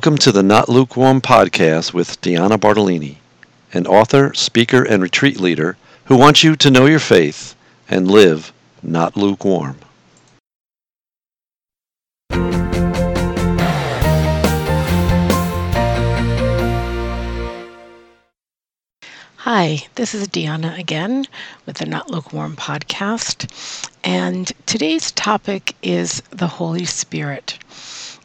Welcome 0.00 0.16
to 0.16 0.32
the 0.32 0.42
Not 0.42 0.70
Lukewarm 0.70 1.20
podcast 1.20 1.92
with 1.92 2.22
Deanna 2.22 2.58
Bartolini, 2.58 3.16
an 3.74 3.86
author, 3.86 4.32
speaker, 4.32 4.82
and 4.82 5.02
retreat 5.02 5.38
leader 5.38 5.76
who 6.06 6.16
wants 6.16 6.42
you 6.42 6.56
to 6.56 6.70
know 6.70 6.86
your 6.86 6.98
faith 6.98 7.54
and 7.86 8.10
live 8.10 8.50
not 8.82 9.14
lukewarm. 9.14 9.76
Hi, 19.36 19.86
this 19.96 20.14
is 20.14 20.28
Deanna 20.28 20.78
again 20.78 21.26
with 21.66 21.76
the 21.76 21.84
Not 21.84 22.10
Lukewarm 22.10 22.56
podcast. 22.56 23.90
And 24.02 24.50
today's 24.64 25.12
topic 25.12 25.76
is 25.82 26.22
the 26.30 26.46
Holy 26.46 26.86
Spirit. 26.86 27.58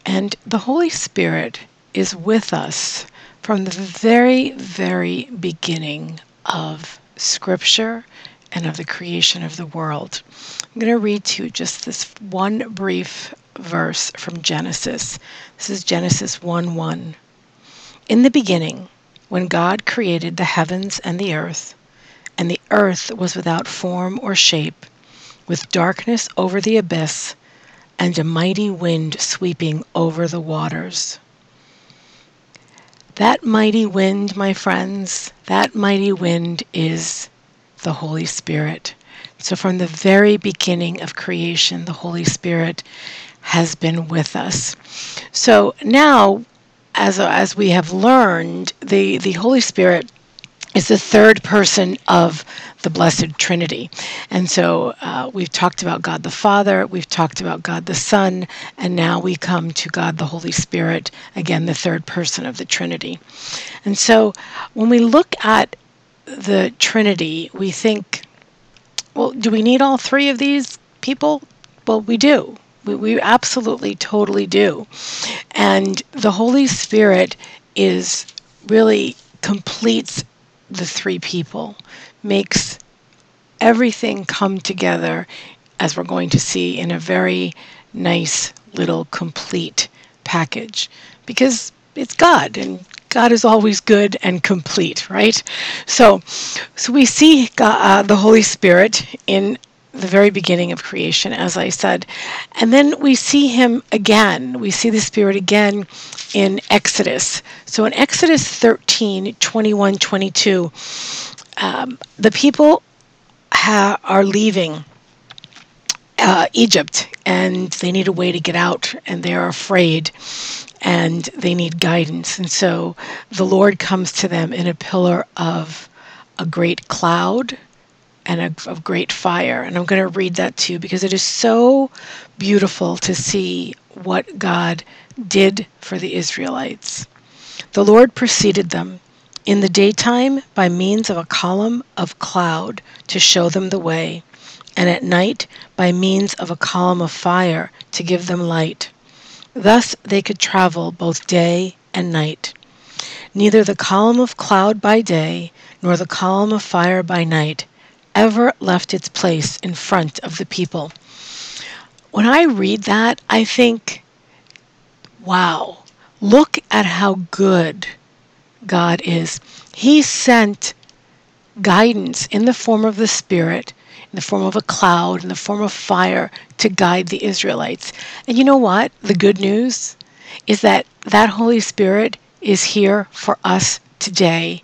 And 0.08 0.36
the 0.46 0.60
Holy 0.60 0.92
Spirit 0.92 1.62
is 1.96 2.16
with 2.16 2.54
us 2.54 3.08
from 3.42 3.64
the 3.64 3.72
very, 3.72 4.52
very 4.52 5.24
beginning 5.40 6.20
of 6.46 7.00
Scripture 7.16 8.06
and 8.52 8.68
of 8.68 8.78
the 8.78 8.86
creation 8.86 9.42
of 9.42 9.58
the 9.58 9.66
world. 9.66 10.22
I'm 10.62 10.80
going 10.80 10.92
to 10.94 11.00
read 11.00 11.24
to 11.26 11.46
you 11.46 11.50
just 11.50 11.86
this 11.86 12.04
one 12.20 12.70
brief 12.70 13.34
verse 13.58 14.12
from 14.16 14.44
Genesis. 14.44 15.18
This 15.58 15.72
is 15.72 15.84
Genesis 15.84 16.40
1 16.40 16.76
1. 16.76 17.16
In 18.08 18.22
the 18.22 18.30
beginning, 18.30 18.90
when 19.30 19.48
God 19.48 19.88
created 19.88 20.38
the 20.38 20.44
heavens 20.44 21.00
and 21.00 21.18
the 21.18 21.34
earth, 21.34 21.74
and 22.38 22.52
the 22.52 22.62
earth 22.70 23.12
was 23.12 23.36
without 23.36 23.68
form 23.68 24.20
or 24.22 24.36
shape, 24.36 24.86
with 25.48 25.70
darkness 25.70 26.30
over 26.38 26.62
the 26.62 26.78
abyss, 26.78 27.34
and 27.98 28.18
a 28.18 28.24
mighty 28.24 28.70
wind 28.70 29.20
sweeping 29.20 29.84
over 29.94 30.28
the 30.28 30.40
waters. 30.40 31.20
That 33.16 33.44
mighty 33.44 33.86
wind, 33.86 34.36
my 34.36 34.54
friends, 34.54 35.32
that 35.46 35.74
mighty 35.74 36.12
wind 36.12 36.64
is 36.74 37.30
the 37.84 37.94
Holy 37.94 38.26
Spirit. 38.26 38.94
So, 39.38 39.56
from 39.56 39.78
the 39.78 39.88
very 39.88 40.38
beginning 40.38 41.02
of 41.02 41.16
creation, 41.16 41.86
the 41.86 41.94
Holy 41.94 42.26
Spirit 42.26 42.84
has 43.42 43.76
been 43.76 44.08
with 44.08 44.36
us. 44.36 44.76
So, 45.32 45.76
now, 45.84 46.44
as, 46.96 47.20
as 47.20 47.56
we 47.56 47.70
have 47.70 47.94
learned, 47.94 48.74
the, 48.80 49.18
the 49.18 49.34
Holy 49.34 49.62
Spirit 49.62 50.12
is 50.76 50.90
the 50.90 50.98
third 50.98 51.42
person 51.42 51.98
of 52.10 52.44
the 52.82 52.90
Blessed 52.90 53.38
Trinity. 53.40 53.90
And 54.30 54.50
so 54.50 54.94
uh, 55.02 55.32
we've 55.34 55.50
talked 55.50 55.82
about 55.82 56.02
God 56.02 56.22
the 56.22 56.30
Father, 56.30 56.86
we've 56.86 57.08
talked 57.08 57.40
about 57.40 57.64
God 57.64 57.86
the 57.86 57.96
Son, 57.96 58.46
and 58.78 58.94
now 58.94 59.20
we 59.22 59.38
come 59.38 59.72
to 59.72 59.90
God 59.90 60.18
the 60.18 60.26
Holy 60.26 60.52
Spirit, 60.52 61.10
again, 61.36 61.66
the 61.66 61.74
third 61.74 62.06
person 62.06 62.46
of 62.46 62.58
the 62.58 62.66
Trinity. 62.66 63.18
And 63.86 63.98
so 63.98 64.34
when 64.74 64.90
we 64.90 65.00
look 65.00 65.34
at 65.44 65.78
the 66.26 66.74
Trinity, 66.78 67.50
we 67.54 67.72
think, 67.72 68.24
well, 69.14 69.32
do 69.32 69.50
we 69.50 69.62
need 69.62 69.82
all 69.82 69.98
three 69.98 70.30
of 70.30 70.38
these 70.38 70.78
people? 71.00 71.42
Well, 71.88 72.02
we 72.02 72.18
do. 72.18 72.58
We, 72.84 72.96
we 72.96 73.22
absolutely, 73.22 73.96
totally 73.96 74.46
do. 74.46 74.86
And 75.52 76.04
the 76.12 76.32
Holy 76.32 76.68
Spirit 76.68 77.38
is 77.76 78.26
really 78.68 79.16
completes 79.42 80.24
the 80.70 80.86
three 80.86 81.20
people 81.20 81.76
makes 82.24 82.80
everything 83.62 84.26
come 84.26 84.60
together, 84.60 85.28
as 85.80 85.96
we're 85.96 86.04
going 86.04 86.30
to 86.30 86.40
see, 86.40 86.80
in 86.80 86.92
a 86.92 87.00
very 87.00 87.54
nice 87.94 88.54
little 88.74 89.06
complete 89.06 89.88
package. 90.24 90.90
Because 91.26 91.72
it's 91.96 92.16
God, 92.16 92.58
and 92.58 92.84
God 93.10 93.32
is 93.32 93.46
always 93.46 93.80
good 93.80 94.18
and 94.24 94.44
complete, 94.44 95.10
right? 95.10 95.42
So, 95.86 96.22
so 96.76 96.92
we 96.92 97.06
see 97.06 97.48
God, 97.56 97.80
uh, 97.82 98.02
the 98.04 98.18
Holy 98.18 98.42
Spirit 98.42 99.06
in 99.28 99.58
the 99.96 100.08
very 100.08 100.30
beginning 100.30 100.72
of 100.72 100.84
creation, 100.84 101.34
as 101.34 101.58
I 101.58 101.70
said. 101.70 102.06
And 102.60 102.72
then 102.72 103.00
we 103.00 103.16
see 103.16 103.48
him 103.48 103.82
again. 103.92 104.60
We 104.60 104.72
see 104.72 104.90
the 104.90 105.00
Spirit 105.00 105.36
again 105.36 105.88
in 106.34 106.60
Exodus. 106.70 107.42
So 107.66 107.86
in 107.86 107.94
Exodus 107.94 108.48
13 108.48 109.36
21 109.36 109.96
22, 109.96 110.72
um, 111.58 111.98
the 112.18 112.32
people 112.32 112.82
ha- 113.52 114.00
are 114.04 114.24
leaving 114.24 114.84
uh, 116.20 116.48
Egypt 116.54 117.08
and 117.26 117.72
they 117.74 117.92
need 117.92 118.08
a 118.08 118.12
way 118.12 118.32
to 118.32 118.40
get 118.40 118.56
out 118.56 118.94
and 119.06 119.24
they're 119.24 119.48
afraid 119.48 120.12
and 120.82 121.24
they 121.38 121.56
need 121.56 121.80
guidance. 121.80 122.38
And 122.38 122.50
so 122.50 122.96
the 123.32 123.46
Lord 123.46 123.80
comes 123.80 124.12
to 124.14 124.28
them 124.28 124.54
in 124.54 124.68
a 124.68 124.76
pillar 124.76 125.26
of 125.38 125.90
a 126.38 126.46
great 126.46 126.88
cloud 126.88 127.58
and 128.26 128.42
a, 128.42 128.70
of 128.70 128.84
great 128.84 129.12
fire. 129.12 129.62
And 129.62 129.78
I'm 129.78 129.86
going 129.86 130.02
to 130.02 130.08
read 130.08 130.36
that 130.36 130.58
to 130.58 130.74
you 130.74 130.80
because 130.80 131.04
it 131.04 131.14
is 131.14 131.24
so 131.24 131.90
beautiful 132.38 132.98
to 132.98 133.16
see 133.16 133.76
what 133.94 134.38
God 134.40 134.84
did 135.28 135.66
for 135.80 135.98
the 135.98 136.16
Israelites. 136.16 137.08
The 137.74 137.86
Lord 137.86 138.16
preceded 138.16 138.70
them 138.70 139.00
in 139.46 139.62
the 139.62 139.70
daytime 139.70 140.42
by 140.56 140.70
means 140.70 141.10
of 141.10 141.18
a 141.18 141.26
column 141.26 141.84
of 141.98 142.18
cloud 142.20 142.82
to 143.08 143.20
show 143.20 143.50
them 143.50 143.70
the 143.70 143.80
way, 143.80 144.24
and 144.76 144.90
at 144.90 145.04
night 145.04 145.48
by 145.76 145.92
means 145.92 146.34
of 146.36 146.50
a 146.50 146.56
column 146.56 147.02
of 147.02 147.12
fire 147.12 147.72
to 147.92 148.04
give 148.04 148.28
them 148.28 148.42
light. 148.42 148.90
Thus 149.54 149.96
they 150.04 150.22
could 150.22 150.40
travel 150.40 150.92
both 150.92 151.28
day 151.28 151.76
and 151.94 152.12
night. 152.12 152.54
Neither 153.34 153.64
the 153.64 153.76
column 153.76 154.20
of 154.20 154.36
cloud 154.36 154.82
by 154.82 155.02
day 155.02 155.52
nor 155.82 155.96
the 155.96 156.08
column 156.08 156.52
of 156.52 156.64
fire 156.64 157.04
by 157.04 157.24
night 157.24 157.66
ever 158.16 158.54
left 158.60 158.94
its 158.94 159.10
place 159.10 159.58
in 159.58 159.76
front 159.76 160.20
of 160.20 160.38
the 160.38 160.46
people. 160.46 160.92
When 162.12 162.26
I 162.26 162.44
read 162.44 162.84
that, 162.84 163.22
I 163.30 163.44
think, 163.44 164.02
wow, 165.24 165.84
look 166.22 166.58
at 166.72 166.86
how 166.86 167.20
good 167.30 167.86
God 168.66 169.02
is. 169.02 169.42
He 169.76 170.02
sent 170.02 170.74
guidance 171.62 172.26
in 172.28 172.46
the 172.46 172.54
form 172.54 172.86
of 172.86 172.96
the 172.96 173.08
Spirit, 173.08 173.74
in 174.12 174.16
the 174.16 174.22
form 174.22 174.44
of 174.44 174.56
a 174.56 174.62
cloud, 174.62 175.24
in 175.24 175.30
the 175.30 175.36
form 175.36 175.62
of 175.62 175.74
fire 175.74 176.32
to 176.58 176.70
guide 176.70 177.08
the 177.08 177.24
Israelites. 177.24 177.92
And 178.28 178.38
you 178.38 178.44
know 178.44 178.58
what? 178.58 178.92
The 179.02 179.14
good 179.14 179.40
news 179.40 179.98
is 180.48 180.62
that 180.62 180.86
that 181.02 181.30
Holy 181.30 181.60
Spirit 181.60 182.18
is 182.42 182.64
here 182.64 183.08
for 183.12 183.38
us 183.44 183.80
today, 184.00 184.64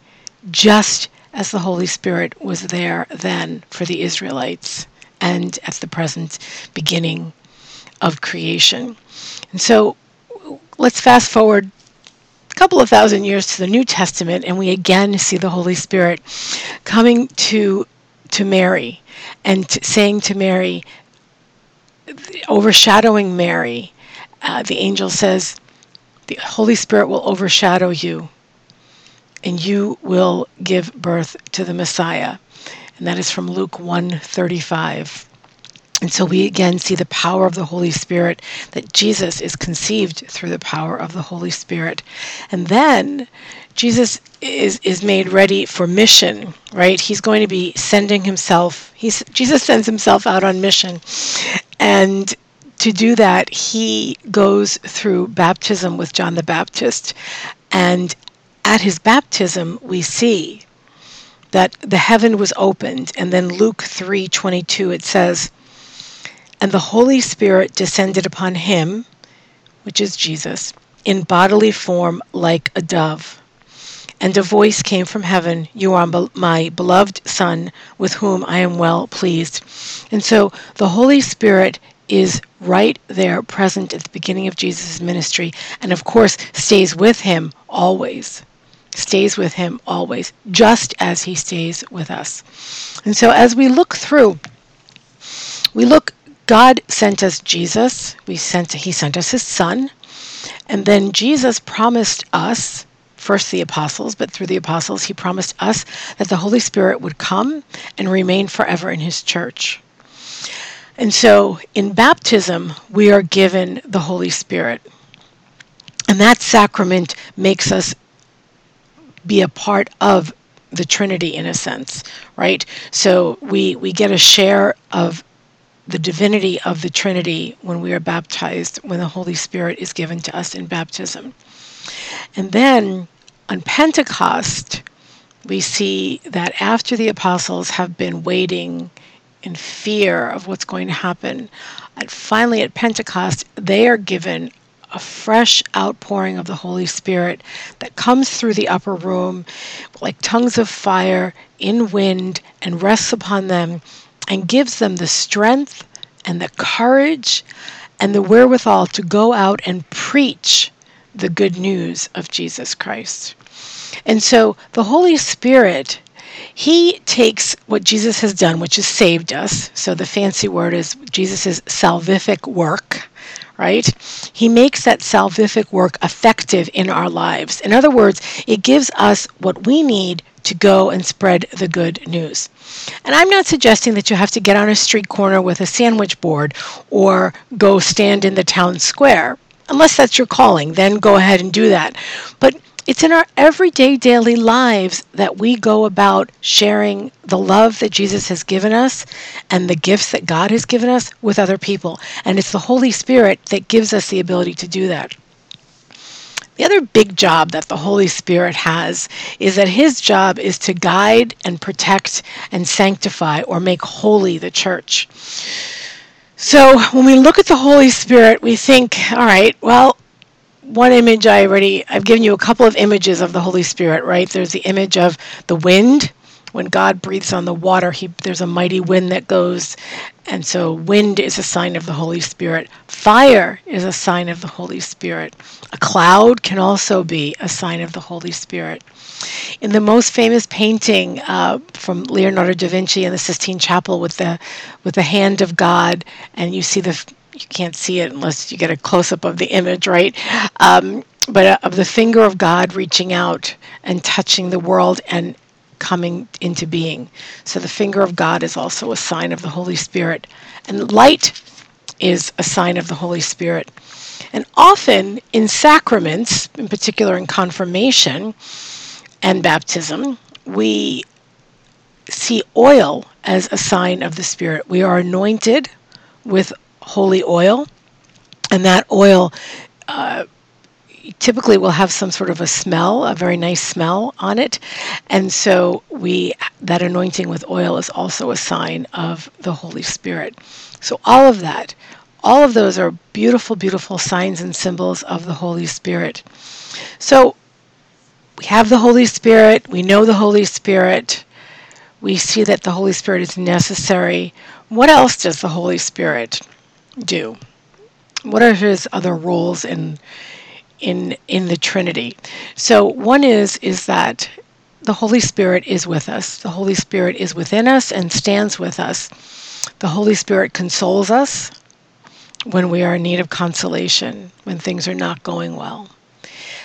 just 0.52 1.10
as 1.34 1.52
the 1.52 1.60
Holy 1.60 1.86
Spirit 1.86 2.42
was 2.42 2.62
there 2.68 3.08
then 3.10 3.64
for 3.70 3.86
the 3.86 4.02
Israelites 4.02 4.88
and 5.20 5.58
at 5.64 5.76
the 5.76 5.88
present 5.88 6.40
beginning 6.74 7.34
of 8.02 8.22
creation. 8.22 8.98
And 9.52 9.62
so 9.62 9.96
let's 10.78 11.00
fast 11.00 11.30
forward 11.32 11.70
a 12.50 12.54
couple 12.56 12.82
of 12.82 12.90
thousand 12.90 13.24
years 13.24 13.48
to 13.48 13.60
the 13.60 13.68
New 13.68 13.86
Testament, 13.86 14.44
and 14.46 14.58
we 14.58 14.70
again 14.72 15.18
see 15.18 15.38
the 15.38 15.50
Holy 15.50 15.76
Spirit 15.76 16.20
coming 16.84 17.28
to 17.28 17.86
to 18.32 18.46
Mary 18.46 19.02
and 19.44 19.70
saying 19.84 20.22
to 20.22 20.36
Mary, 20.36 20.84
overshadowing 22.48 23.36
Mary. 23.36 23.92
Uh, 24.42 24.64
the 24.64 24.80
angel 24.80 25.10
says, 25.10 25.56
"The 26.28 26.40
Holy 26.42 26.76
Spirit 26.76 27.08
will 27.08 27.28
overshadow 27.30 27.90
you, 27.90 28.30
and 29.44 29.64
you 29.64 29.98
will 30.02 30.48
give 30.64 30.94
birth 30.94 31.36
to 31.52 31.64
the 31.64 31.74
Messiah." 31.74 32.38
And 32.98 33.08
that 33.08 33.18
is 33.18 33.32
from 33.32 33.50
Luke 33.50 33.80
135. 33.80 35.28
And 36.02 36.12
so 36.12 36.26
we 36.26 36.46
again 36.48 36.80
see 36.80 36.96
the 36.96 37.06
power 37.06 37.46
of 37.46 37.54
the 37.54 37.66
Holy 37.66 37.92
Spirit, 37.92 38.42
that 38.72 38.92
Jesus 38.92 39.40
is 39.40 39.56
conceived 39.56 40.24
through 40.28 40.50
the 40.50 40.60
power 40.60 40.98
of 40.98 41.14
the 41.14 41.22
Holy 41.22 41.52
Spirit. 41.52 42.02
And 42.52 42.68
then 42.68 43.28
Jesus 43.76 44.20
is, 44.42 44.80
is 44.84 45.04
made 45.04 45.32
ready 45.32 45.66
for 45.66 45.86
mission, 45.86 46.56
right? 46.74 47.00
He's 47.00 47.22
going 47.22 47.42
to 47.42 47.48
be 47.48 47.74
sending 47.74 48.24
himself, 48.24 48.92
he's, 48.96 49.24
Jesus 49.32 49.62
sends 49.62 49.86
himself 49.86 50.26
out 50.26 50.44
on 50.44 50.60
mission. 50.60 51.00
And 51.80 52.34
to 52.80 52.92
do 52.92 53.16
that, 53.16 53.54
he 53.54 54.18
goes 54.32 54.78
through 54.78 55.28
baptism 55.30 55.98
with 55.98 56.14
John 56.14 56.34
the 56.34 56.44
Baptist. 56.44 57.14
And 57.72 58.16
at 58.72 58.80
his 58.80 59.00
baptism, 59.00 59.78
we 59.82 60.02
see 60.02 60.62
that 61.52 61.76
the 61.82 61.98
heaven 61.98 62.38
was 62.38 62.54
opened. 62.56 63.12
And 63.18 63.30
then 63.30 63.50
Luke 63.50 63.84
3:22 63.84 64.92
it 64.92 65.04
says, 65.04 65.52
and 66.62 66.72
the 66.72 66.88
Holy 66.96 67.20
Spirit 67.20 67.76
descended 67.76 68.26
upon 68.26 68.56
him, 68.56 69.06
which 69.84 70.00
is 70.00 70.16
Jesus, 70.16 70.72
in 71.04 71.24
bodily 71.24 71.72
form 71.72 72.24
like 72.32 72.72
a 72.74 72.82
dove. 72.82 73.42
And 74.22 74.38
a 74.38 74.42
voice 74.42 74.82
came 74.82 75.06
from 75.06 75.24
heaven 75.24 75.68
You 75.74 75.94
are 75.94 76.08
my 76.34 76.70
beloved 76.70 77.28
Son, 77.28 77.74
with 77.98 78.14
whom 78.14 78.46
I 78.48 78.60
am 78.60 78.78
well 78.78 79.06
pleased. 79.06 79.66
And 80.12 80.24
so 80.24 80.54
the 80.76 80.88
Holy 80.88 81.20
Spirit 81.20 81.78
is 82.08 82.40
right 82.62 82.98
there 83.08 83.44
present 83.44 83.94
at 83.94 84.06
the 84.06 84.10
beginning 84.12 84.48
of 84.48 84.56
Jesus' 84.56 85.02
ministry 85.02 85.52
and 85.82 85.92
of 85.92 86.06
course 86.06 86.38
stays 86.54 86.96
with 86.96 87.20
him 87.20 87.52
always 87.68 88.44
stays 88.96 89.38
with 89.38 89.54
him 89.54 89.80
always 89.88 90.34
just 90.52 90.94
as 91.00 91.24
he 91.24 91.36
stays 91.36 91.84
with 91.92 92.12
us 92.12 92.44
and 93.06 93.16
so 93.16 93.32
as 93.32 93.56
we 93.56 93.68
look 93.68 93.96
through 93.96 94.40
we 95.74 95.86
look 95.86 96.14
god 96.46 96.82
sent 96.88 97.24
us 97.24 97.40
jesus 97.40 98.16
we 98.28 98.36
sent 98.36 98.74
he 98.74 98.92
sent 98.92 99.16
us 99.18 99.32
his 99.32 99.44
son 99.44 99.90
and 100.68 100.86
then 100.86 101.12
jesus 101.12 101.60
promised 101.60 102.24
us 102.34 102.86
first 103.22 103.52
the 103.52 103.62
apostles, 103.62 104.16
but 104.16 104.32
through 104.32 104.48
the 104.48 104.56
apostles, 104.56 105.04
he 105.04 105.14
promised 105.14 105.54
us 105.60 105.86
that 106.18 106.28
the 106.28 106.38
Holy 106.38 106.60
Spirit 106.60 107.02
would 107.02 107.20
come 107.20 107.64
and 107.98 108.12
remain 108.12 108.48
forever 108.48 108.90
in 108.90 109.00
his 109.00 109.22
church. 109.22 109.80
And 110.98 111.14
so 111.14 111.60
in 111.76 111.94
baptism, 111.94 112.74
we 112.90 113.12
are 113.12 113.22
given 113.22 113.80
the 113.86 114.00
Holy 114.00 114.32
Spirit. 114.32 114.82
And 116.10 116.20
that 116.20 116.42
sacrament 116.42 117.16
makes 117.38 117.72
us 117.72 117.94
be 119.26 119.42
a 119.42 119.48
part 119.48 119.90
of 120.02 120.34
the 120.72 120.86
Trinity 120.86 121.36
in 121.36 121.46
a 121.46 121.54
sense, 121.54 122.04
right? 122.38 122.66
So 122.92 123.38
we, 123.42 123.76
we 123.76 123.92
get 123.92 124.12
a 124.12 124.18
share 124.18 124.76
of 124.92 125.24
the 125.88 126.00
divinity 126.00 126.62
of 126.62 126.82
the 126.82 126.90
Trinity 126.90 127.58
when 127.62 127.82
we 127.82 127.94
are 127.94 128.00
baptized, 128.00 128.78
when 128.84 129.00
the 129.00 129.08
Holy 129.08 129.34
Spirit 129.34 129.80
is 129.80 129.94
given 129.94 130.20
to 130.20 130.36
us 130.36 130.56
in 130.56 130.66
baptism. 130.66 131.34
And 132.36 132.52
then 132.52 133.08
on 133.50 133.62
Pentecost, 133.62 134.84
we 135.46 135.60
see 135.60 136.22
that 136.26 136.62
after 136.62 136.96
the 136.96 137.10
apostles 137.10 137.70
have 137.72 137.98
been 137.98 138.24
waiting 138.24 138.90
in 139.44 139.56
fear 139.56 140.30
of 140.30 140.48
what's 140.48 140.66
going 140.66 140.88
to 140.88 140.94
happen, 140.94 141.50
and 141.98 142.10
finally 142.10 142.62
at 142.62 142.74
Pentecost, 142.76 143.46
they 143.56 143.88
are 143.88 143.98
given 143.98 144.52
a 144.92 145.00
fresh 145.00 145.64
outpouring 145.76 146.38
of 146.38 146.46
the 146.46 146.56
Holy 146.56 146.86
Spirit 146.86 147.42
that 147.80 147.96
comes 147.96 148.30
through 148.30 148.54
the 148.54 148.68
upper 148.68 148.96
room 148.96 149.46
like 150.02 150.18
tongues 150.22 150.58
of 150.58 150.68
fire 150.70 151.34
in 151.60 151.92
wind 151.92 152.42
and 152.62 152.82
rests 152.82 153.14
upon 153.14 153.48
them 153.48 153.82
and 154.28 154.48
gives 154.48 154.80
them 154.80 154.96
the 154.96 155.08
strength 155.08 155.84
and 156.26 156.42
the 156.42 156.50
courage 156.58 157.44
and 158.00 158.16
the 158.16 158.22
wherewithal 158.22 158.88
to 158.88 159.02
go 159.02 159.34
out 159.34 159.62
and 159.66 159.90
preach 159.90 160.72
the 161.14 161.30
good 161.30 161.58
news 161.58 162.10
of 162.16 162.32
Jesus 162.32 162.74
Christ. 162.74 163.36
And 164.06 164.24
so 164.24 164.56
the 164.74 164.84
Holy 164.84 165.18
Spirit, 165.18 166.00
He 166.54 167.00
takes 167.06 167.56
what 167.68 167.84
Jesus 167.84 168.22
has 168.22 168.34
done, 168.34 168.60
which 168.60 168.78
has 168.78 168.88
saved 168.88 169.34
us. 169.34 169.70
So 169.74 169.94
the 169.94 170.06
fancy 170.06 170.48
word 170.48 170.74
is 170.74 170.96
Jesus' 171.12 171.62
salvific 171.62 172.48
work, 172.48 173.10
right? 173.62 173.86
He 174.34 174.50
makes 174.50 174.84
that 174.84 175.02
salvific 175.02 175.72
work 175.72 175.96
effective 176.02 176.68
in 176.74 176.90
our 176.90 177.10
lives. 177.10 177.62
In 177.62 177.72
other 177.72 177.92
words, 177.92 178.20
it 178.48 178.64
gives 178.64 178.90
us 178.96 179.28
what 179.38 179.68
we 179.68 179.84
need 179.84 180.24
to 180.44 180.56
go 180.56 180.90
and 180.90 181.06
spread 181.06 181.46
the 181.56 181.68
good 181.68 182.00
news. 182.08 182.50
And 183.06 183.14
I'm 183.14 183.30
not 183.30 183.46
suggesting 183.46 183.94
that 183.94 184.10
you 184.10 184.16
have 184.16 184.32
to 184.32 184.40
get 184.40 184.58
on 184.58 184.68
a 184.70 184.76
street 184.76 185.10
corner 185.10 185.40
with 185.44 185.62
a 185.62 185.68
sandwich 185.68 186.20
board 186.22 186.56
or 186.90 187.36
go 187.56 187.78
stand 187.78 188.26
in 188.26 188.34
the 188.34 188.44
town 188.44 188.80
square. 188.80 189.38
Unless 189.70 189.96
that's 189.96 190.18
your 190.18 190.28
calling, 190.28 190.74
then 190.74 190.96
go 190.96 191.18
ahead 191.18 191.40
and 191.40 191.54
do 191.54 191.70
that. 191.70 191.96
But 192.40 192.56
it's 192.88 193.04
in 193.04 193.12
our 193.12 193.26
everyday 193.38 193.96
daily 193.96 194.36
lives 194.36 195.06
that 195.14 195.38
we 195.38 195.56
go 195.56 195.86
about 195.86 196.32
sharing 196.42 197.12
the 197.24 197.38
love 197.38 197.80
that 197.80 197.92
Jesus 197.92 198.28
has 198.30 198.44
given 198.44 198.74
us 198.74 199.06
and 199.50 199.70
the 199.70 199.76
gifts 199.76 200.12
that 200.12 200.26
God 200.26 200.52
has 200.52 200.66
given 200.66 200.90
us 200.90 201.12
with 201.22 201.38
other 201.38 201.58
people. 201.58 202.00
And 202.26 202.40
it's 202.40 202.52
the 202.52 202.60
Holy 202.60 202.92
Spirit 202.92 203.46
that 203.46 203.68
gives 203.68 203.94
us 203.94 204.10
the 204.10 204.20
ability 204.20 204.56
to 204.56 204.68
do 204.68 204.88
that. 204.88 205.16
The 206.56 206.66
other 206.66 206.82
big 206.82 207.16
job 207.16 207.52
that 207.52 207.66
the 207.66 207.78
Holy 207.78 208.08
Spirit 208.08 208.56
has 208.56 209.08
is 209.40 209.56
that 209.56 209.68
his 209.68 210.02
job 210.02 210.38
is 210.38 210.58
to 210.60 210.74
guide 210.74 211.36
and 211.46 211.62
protect 211.62 212.24
and 212.52 212.68
sanctify 212.68 213.42
or 213.44 213.60
make 213.60 213.82
holy 213.82 214.38
the 214.38 214.52
church. 214.52 215.08
So 216.36 216.80
when 216.92 217.06
we 217.06 217.16
look 217.16 217.38
at 217.38 217.46
the 217.46 217.56
Holy 217.56 217.90
Spirit, 217.90 218.42
we 218.42 218.56
think, 218.56 218.98
all 219.12 219.26
right, 219.26 219.56
well, 219.62 219.98
one 220.74 220.94
image 220.94 221.28
I 221.28 221.46
already, 221.46 221.86
I've 221.90 222.06
given 222.06 222.24
you 222.24 222.34
a 222.34 222.38
couple 222.38 222.66
of 222.66 222.76
images 222.76 223.22
of 223.22 223.34
the 223.34 223.42
Holy 223.42 223.64
Spirit, 223.64 224.04
right? 224.04 224.30
There's 224.30 224.52
the 224.52 224.60
image 224.60 224.98
of 224.98 225.18
the 225.48 225.56
wind. 225.56 226.12
When 226.54 226.66
God 226.66 227.02
breathes 227.02 227.32
on 227.32 227.46
the 227.46 227.54
water, 227.54 227.92
he, 227.92 228.08
there's 228.24 228.42
a 228.42 228.48
mighty 228.48 228.82
wind 228.82 229.12
that 229.12 229.28
goes. 229.28 229.78
And 230.26 230.46
so, 230.46 230.74
wind 230.74 231.20
is 231.20 231.38
a 231.38 231.44
sign 231.44 231.76
of 231.76 231.86
the 231.86 231.94
Holy 231.94 232.20
Spirit. 232.20 232.70
Fire 232.88 233.60
is 233.66 233.86
a 233.86 233.92
sign 233.94 234.28
of 234.28 234.42
the 234.42 234.48
Holy 234.48 234.82
Spirit. 234.82 235.34
A 235.72 235.78
cloud 235.78 236.44
can 236.44 236.60
also 236.60 237.04
be 237.04 237.36
a 237.40 237.48
sign 237.48 237.80
of 237.80 237.94
the 237.94 238.02
Holy 238.02 238.32
Spirit. 238.32 238.84
In 239.62 239.72
the 239.72 239.80
most 239.80 240.12
famous 240.12 240.46
painting 240.48 241.22
uh, 241.22 241.60
from 241.74 242.04
Leonardo 242.04 242.54
da 242.54 242.68
Vinci 242.68 243.06
in 243.06 243.12
the 243.12 243.18
Sistine 243.18 243.60
Chapel 243.60 244.00
with 244.00 244.18
the 244.18 244.38
with 244.84 244.96
the 244.96 245.04
hand 245.04 245.42
of 245.42 245.56
God, 245.56 246.04
and 246.34 246.54
you 246.54 246.62
see 246.62 246.82
the 246.82 247.02
you 247.42 247.48
can't 247.48 247.76
see 247.76 248.00
it 248.00 248.12
unless 248.12 248.52
you 248.52 248.58
get 248.58 248.72
a 248.72 248.78
close 248.78 249.12
up 249.12 249.26
of 249.26 249.38
the 249.38 249.48
image, 249.48 249.88
right? 249.88 250.16
Um, 250.60 251.04
but 251.28 251.46
uh, 251.46 251.58
of 251.64 251.76
the 251.76 251.86
finger 251.86 252.22
of 252.22 252.38
God 252.38 252.74
reaching 252.74 253.14
out 253.14 253.56
and 253.84 254.04
touching 254.04 254.50
the 254.50 254.60
world 254.60 255.02
and 255.08 255.36
coming 255.80 256.28
into 256.40 256.68
being. 256.68 257.10
So 257.44 257.60
the 257.60 257.68
finger 257.68 258.02
of 258.02 258.16
God 258.16 258.44
is 258.44 258.56
also 258.56 258.92
a 258.92 258.98
sign 258.98 259.32
of 259.32 259.42
the 259.42 259.50
Holy 259.50 259.76
Spirit. 259.76 260.28
And 260.68 260.92
light 260.92 261.42
is 262.00 262.32
a 262.38 262.44
sign 262.44 262.78
of 262.78 262.88
the 262.88 262.96
Holy 262.96 263.20
Spirit. 263.20 263.72
And 264.34 264.46
often 264.56 265.20
in 265.34 265.48
sacraments, 265.48 266.50
in 266.58 266.68
particular 266.68 267.18
in 267.18 267.28
confirmation 267.28 268.34
and 269.22 269.44
baptism, 269.44 270.18
we 270.46 271.04
see 272.10 272.44
oil 272.56 273.06
as 273.24 273.50
a 273.52 273.58
sign 273.58 274.04
of 274.04 274.16
the 274.16 274.24
Spirit. 274.24 274.70
We 274.70 274.84
are 274.84 275.00
anointed 275.00 275.70
with 276.26 276.54
holy 276.82 277.24
oil, 277.24 277.68
and 278.50 278.66
that 278.66 278.86
oil 278.92 279.32
uh, 279.88 280.26
typically 281.20 281.58
will 281.58 281.72
have 281.72 281.92
some 281.92 282.12
sort 282.12 282.30
of 282.30 282.42
a 282.42 282.48
smell, 282.48 283.06
a 283.06 283.16
very 283.16 283.38
nice 283.38 283.62
smell 283.62 284.14
on 284.20 284.40
it, 284.40 284.60
and 285.08 285.32
so 285.32 285.84
we 285.90 286.34
that 286.62 286.82
anointing 286.82 287.30
with 287.30 287.50
oil 287.50 287.78
is 287.78 287.90
also 287.90 288.32
a 288.32 288.38
sign 288.38 288.86
of 288.94 289.30
the 289.40 289.54
Holy 289.54 289.82
Spirit. 289.82 290.38
So 290.80 291.00
all 291.06 291.28
of 291.28 291.42
that, 291.42 291.76
all 292.24 292.44
of 292.44 292.54
those 292.54 292.78
are 292.78 292.92
beautiful, 293.14 293.56
beautiful 293.56 293.98
signs 293.98 294.42
and 294.42 294.56
symbols 294.56 295.04
of 295.04 295.26
the 295.26 295.34
Holy 295.34 295.66
Spirit. 295.66 296.24
So 297.00 297.36
we 298.38 298.46
have 298.46 298.70
the 298.70 298.80
Holy 298.80 299.06
Spirit, 299.06 299.68
we 299.68 299.84
know 299.84 300.06
the 300.06 300.14
Holy 300.14 300.46
Spirit, 300.46 301.24
we 302.02 302.18
see 302.18 302.44
that 302.44 302.62
the 302.62 302.72
Holy 302.72 302.94
Spirit 302.94 303.22
is 303.22 303.38
necessary. 303.38 304.34
What 304.70 304.90
else 304.90 305.18
does 305.18 305.42
the 305.42 305.50
Holy 305.50 305.78
Spirit 305.78 306.42
do? 307.00 307.38
What 308.24 308.44
are 308.44 308.54
his 308.54 308.88
other 308.92 309.16
roles 309.16 309.66
in 309.66 309.98
in 310.80 311.16
in 311.28 311.48
the 311.48 311.58
Trinity? 311.58 312.18
So 312.56 312.86
one 312.86 313.24
is 313.24 313.58
is 313.58 313.86
that 313.86 314.30
the 314.82 314.94
Holy 314.94 315.20
Spirit 315.20 315.66
is 315.68 315.86
with 315.86 316.10
us. 316.10 316.40
The 316.40 316.50
Holy 316.50 316.74
Spirit 316.74 317.16
is 317.16 317.36
within 317.36 317.68
us 317.68 317.92
and 317.92 318.12
stands 318.12 318.58
with 318.58 318.80
us. 318.80 319.10
The 319.80 319.90
Holy 319.90 320.16
Spirit 320.16 320.54
consoles 320.54 321.12
us 321.12 321.52
when 322.46 322.70
we 322.70 322.82
are 322.84 322.96
in 322.96 323.04
need 323.04 323.20
of 323.20 323.30
consolation, 323.30 324.32
when 324.44 324.58
things 324.58 324.88
are 324.88 324.96
not 324.96 325.22
going 325.22 325.56
well. 325.56 325.88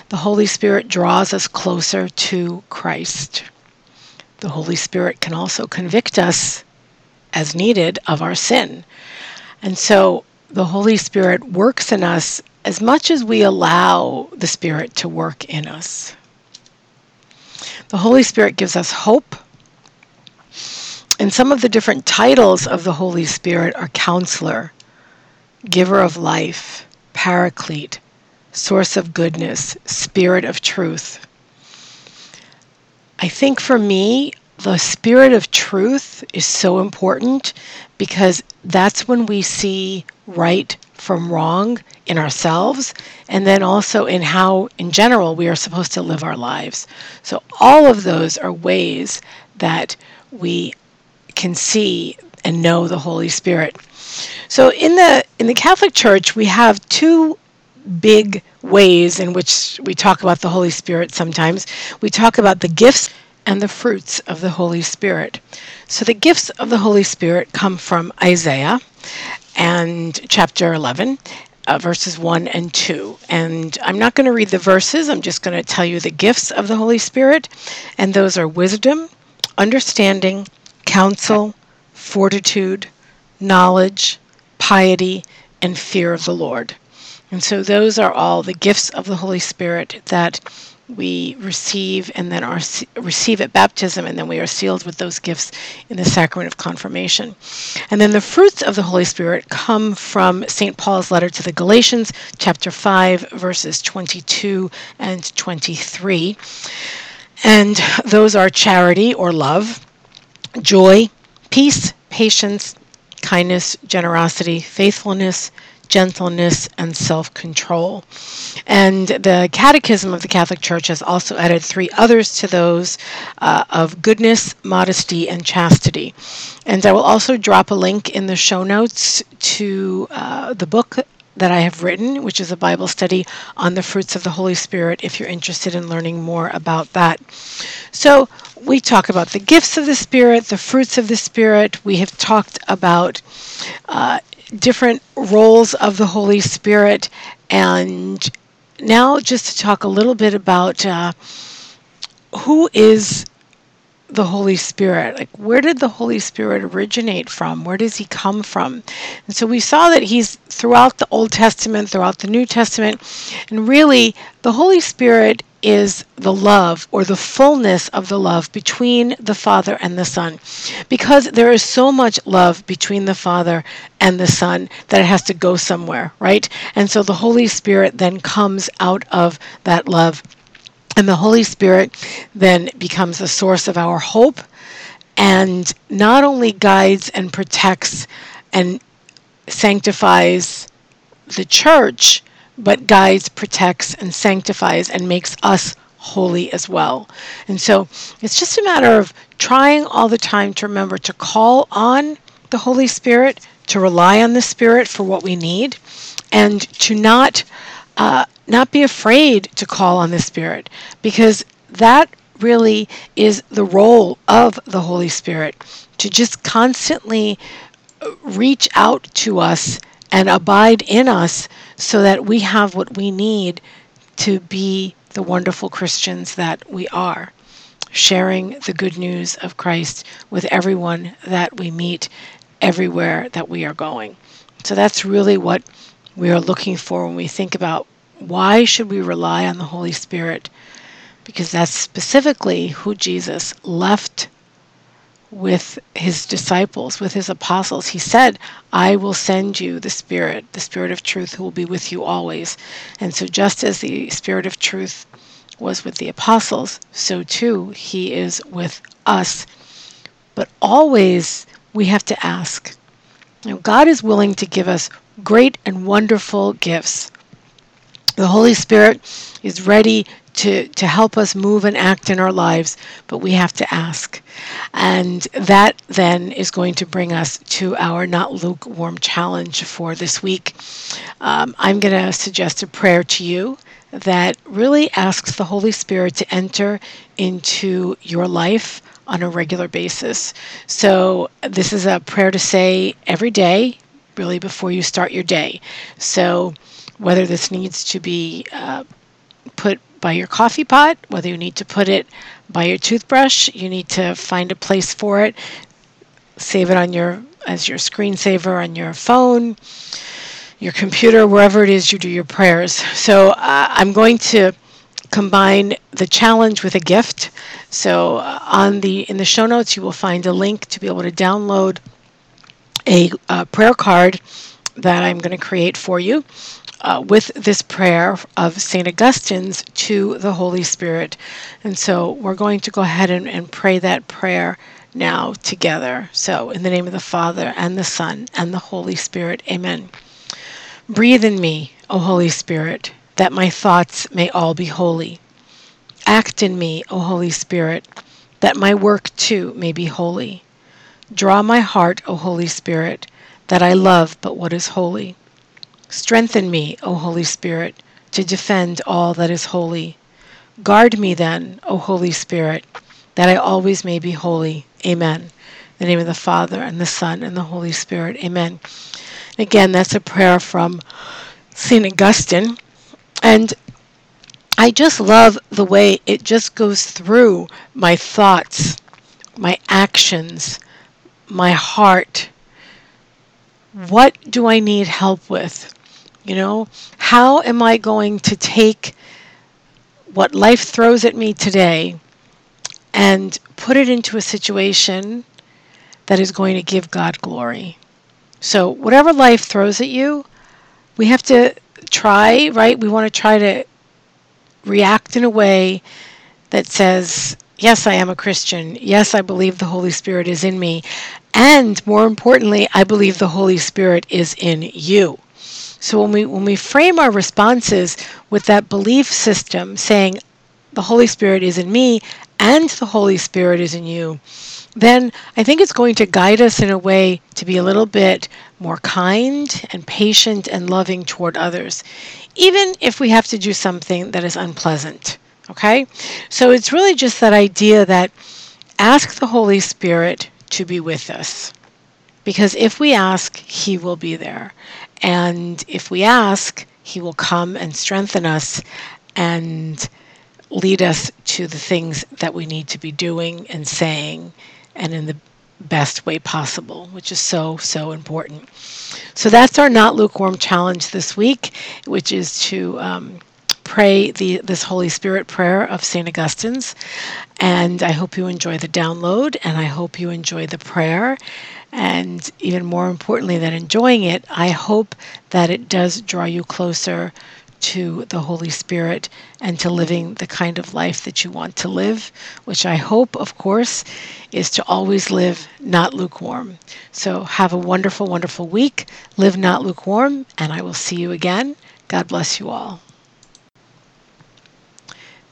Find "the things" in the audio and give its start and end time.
451.46-452.04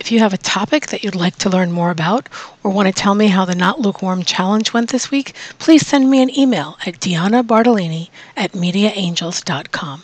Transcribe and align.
If 0.00 0.12
you 0.12 0.20
have 0.20 0.32
a 0.32 0.38
topic 0.38 0.86
that 0.88 1.02
you'd 1.02 1.14
like 1.14 1.36
to 1.38 1.50
learn 1.50 1.72
more 1.72 1.90
about 1.90 2.28
or 2.62 2.70
want 2.70 2.86
to 2.86 2.92
tell 2.92 3.14
me 3.14 3.26
how 3.26 3.44
the 3.44 3.54
Not 3.54 3.80
Lukewarm 3.80 4.22
Challenge 4.22 4.72
went 4.72 4.90
this 4.90 5.10
week, 5.10 5.34
please 5.58 5.86
send 5.86 6.10
me 6.10 6.22
an 6.22 6.36
email 6.38 6.78
at 6.86 7.00
Deanna 7.00 7.44
Bartolini 7.44 8.08
at 8.36 8.52
mediaangels.com. 8.52 10.02